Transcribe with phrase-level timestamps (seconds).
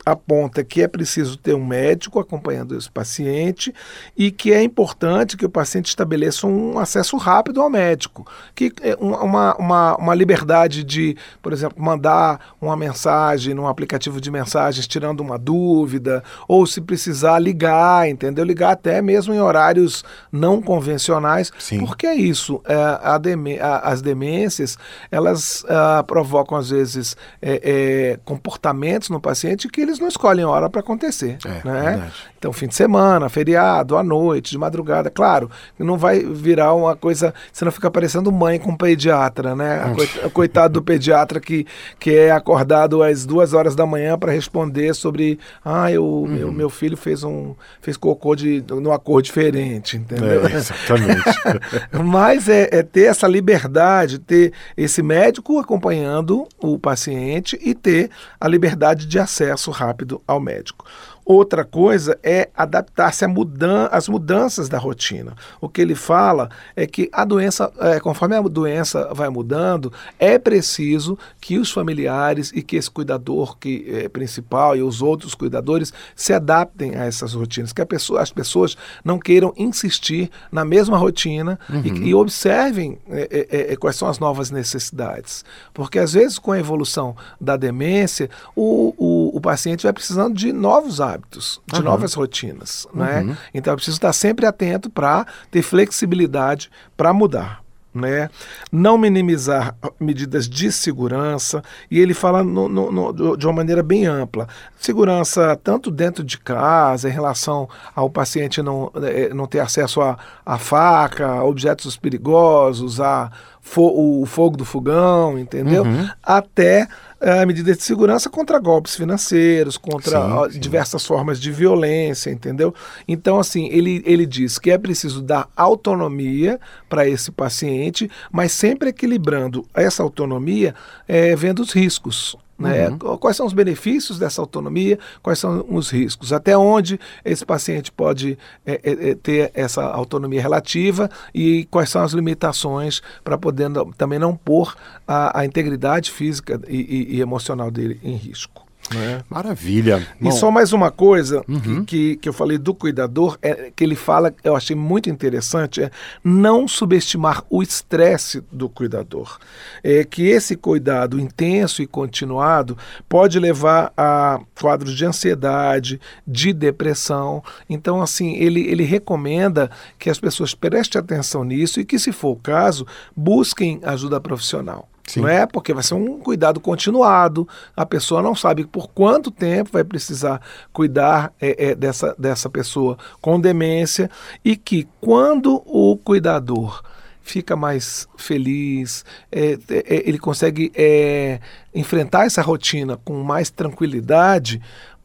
[0.05, 3.73] aponta que é preciso ter um médico acompanhando esse paciente
[4.17, 8.95] e que é importante que o paciente estabeleça um acesso rápido ao médico, que é
[8.99, 15.21] uma, uma, uma liberdade de, por exemplo, mandar uma mensagem num aplicativo de mensagens tirando
[15.21, 18.43] uma dúvida, ou se precisar ligar, entendeu?
[18.43, 21.79] Ligar até mesmo em horários não convencionais, Sim.
[21.79, 24.77] porque é isso, é, a demê a, as demências,
[25.09, 30.69] elas ah, provocam às vezes é, é, comportamentos no paciente que eles não escolhem hora
[30.69, 31.81] para acontecer, É, né?
[31.91, 32.13] verdade.
[32.37, 37.33] Então, fim de semana, feriado, à noite, de madrugada, claro, não vai virar uma coisa,
[37.51, 39.81] você não fica parecendo mãe com pediatra, né?
[39.81, 41.65] A coi- Coitado do pediatra que,
[41.99, 46.69] que é acordado às duas horas da manhã para responder sobre, ah, eu, meu, meu
[46.69, 50.45] filho fez um fez cocô de numa cor diferente, entendeu?
[50.45, 51.23] É, exatamente.
[52.03, 58.09] Mas é, é ter essa liberdade, ter esse médico acompanhando o paciente e ter
[58.39, 59.82] a liberdade de acesso rápido
[60.27, 60.85] ao médico.
[61.25, 65.35] Outra coisa é adaptar-se mudan às mudanças da rotina.
[65.61, 70.37] O que ele fala é que a doença, é, conforme a doença vai mudando, é
[70.37, 75.93] preciso que os familiares e que esse cuidador que é principal e os outros cuidadores
[76.13, 80.97] se adaptem a essas rotinas, que a pessoa, as pessoas não queiram insistir na mesma
[80.97, 85.45] rotina e, e observem é, é, é, quais são as novas necessidades.
[85.73, 90.99] Porque às vezes com a evolução da demência, o, o paciente vai precisando de novos
[90.99, 92.87] hábitos, de novas rotinas.
[92.93, 93.23] Né?
[93.53, 97.61] Então é preciso estar sempre atento para ter flexibilidade para mudar.
[97.95, 98.27] Né?
[98.71, 104.07] Não minimizar medidas de segurança, e ele fala no- no- no- de uma maneira bem
[104.07, 104.47] ampla.
[104.79, 110.17] Segurança tanto dentro de casa, em relação ao paciente não, eh, não ter acesso a,
[110.43, 113.31] a faca, a objetos perigosos, a
[113.61, 115.83] fo- o fogo do fogão, entendeu?
[116.23, 116.87] Até
[117.23, 120.59] a medida de segurança contra golpes financeiros, contra Sim, sim.
[120.59, 122.73] diversas formas de violência, entendeu?
[123.07, 128.89] Então, assim, ele, ele diz que é preciso dar autonomia para esse paciente, mas sempre
[128.89, 130.75] equilibrando essa autonomia,
[131.07, 132.35] eh, vendo os riscos.
[132.57, 132.91] Né?
[132.97, 134.99] Qu- Quais são os benefícios dessa autonomia?
[135.21, 136.31] Quais são os riscos?
[136.31, 142.03] Até onde esse paciente pode eh, eh, eh, ter essa autonomia relativa e quais são
[142.03, 144.75] as limitações para poder também não pôr
[145.07, 148.62] a, a integridade física e, e- e emocional dele em risco.
[148.93, 149.21] Né?
[149.29, 150.05] Maravilha.
[150.19, 153.83] E Bom, só mais uma coisa que- que, que eu falei do cuidador, é que
[153.83, 155.91] ele fala, eu achei muito interessante, é
[156.23, 159.37] não subestimar o estresse do cuidador.
[159.83, 167.43] É que esse cuidado intenso e continuado pode levar a quadros de ansiedade, de depressão.
[167.69, 172.31] Então, assim, ele, ele recomenda que as pessoas prestem atenção nisso e que, se for
[172.31, 172.85] o caso,
[173.15, 174.87] busquem ajuda profissional.
[175.07, 175.21] Sim.
[175.21, 179.71] Não é porque vai ser um cuidado continuado, a pessoa não sabe por quanto tempo
[179.73, 180.41] vai precisar
[180.71, 184.09] cuidar é, é, dessa, dessa pessoa com demência
[184.45, 186.81] e que quando o cuidador
[187.23, 191.39] fica mais feliz, é, é, ele consegue é,
[191.73, 194.61] enfrentar essa rotina com mais tranquilidade,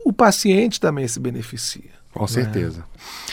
[0.08, 1.90] o paciente também se beneficia.
[2.14, 2.82] Com certeza.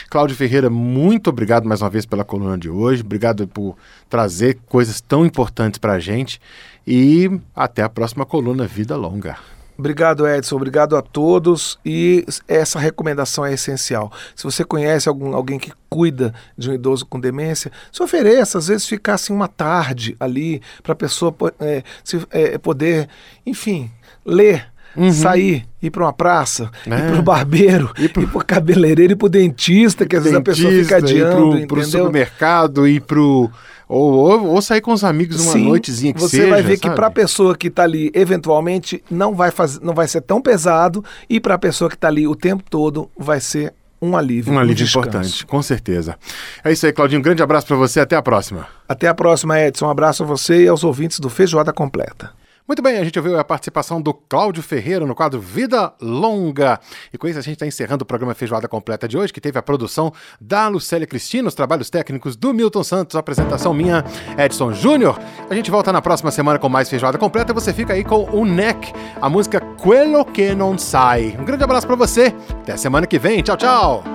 [0.09, 3.01] Cláudio Ferreira, muito obrigado mais uma vez pela coluna de hoje.
[3.01, 3.77] Obrigado por
[4.09, 6.39] trazer coisas tão importantes para a gente.
[6.85, 9.37] E até a próxima coluna Vida Longa.
[9.77, 10.57] Obrigado, Edson.
[10.57, 11.79] Obrigado a todos.
[11.85, 14.11] E essa recomendação é essencial.
[14.35, 18.67] Se você conhece algum, alguém que cuida de um idoso com demência, se ofereça, às
[18.67, 23.07] vezes, ficar assim uma tarde ali para a pessoa é, se- é, poder,
[23.45, 23.89] enfim,
[24.25, 24.67] ler.
[25.11, 26.93] Sair, ir para uma praça, Uhum.
[26.93, 26.97] É.
[26.99, 30.37] ir para o barbeiro, ir para o cabeleireiro, ir para o dentista, que às vezes
[30.37, 31.83] a pessoa fica Dentista, ir adiando, pro, pro entendeu?
[32.05, 33.49] supermercado, ir pro.
[33.87, 36.49] Ou, ou, ou sair com os amigos numa Sim, noitezinha que você seja.
[36.49, 36.95] vai ver que sabe?
[36.95, 41.05] para a pessoa que está ali, eventualmente, não vai, faz, não vai ser tão pesado,
[41.29, 44.51] e para a pessoa que está ali o tempo todo, vai ser um alívio.
[44.53, 45.07] Um alívio descanso.
[45.07, 46.15] importante, com certeza.
[46.63, 47.19] É isso aí, Claudinho.
[47.19, 47.99] Um grande abraço para você.
[47.99, 48.67] Até a próxima.
[48.89, 49.85] Até a próxima, Edson.
[49.85, 52.31] Um abraço a você e aos ouvintes do Feijoada Completa.
[52.67, 56.79] Muito bem, a gente ouviu a participação do Cláudio Ferreira no quadro Vida Longa.
[57.13, 59.59] E com isso a gente está encerrando o programa Feijoada Completa de hoje, que teve
[59.59, 64.03] a produção da Lucélia Cristina, os trabalhos técnicos do Milton Santos, a apresentação minha,
[64.35, 65.19] Edson Júnior.
[65.47, 67.53] A gente volta na próxima semana com mais Feijoada Completa.
[67.53, 68.91] Você fica aí com o NEC,
[69.21, 71.37] a música Quello que non sai.
[71.39, 72.33] Um grande abraço para você.
[72.49, 73.43] Até semana que vem.
[73.43, 74.14] Tchau, tchau.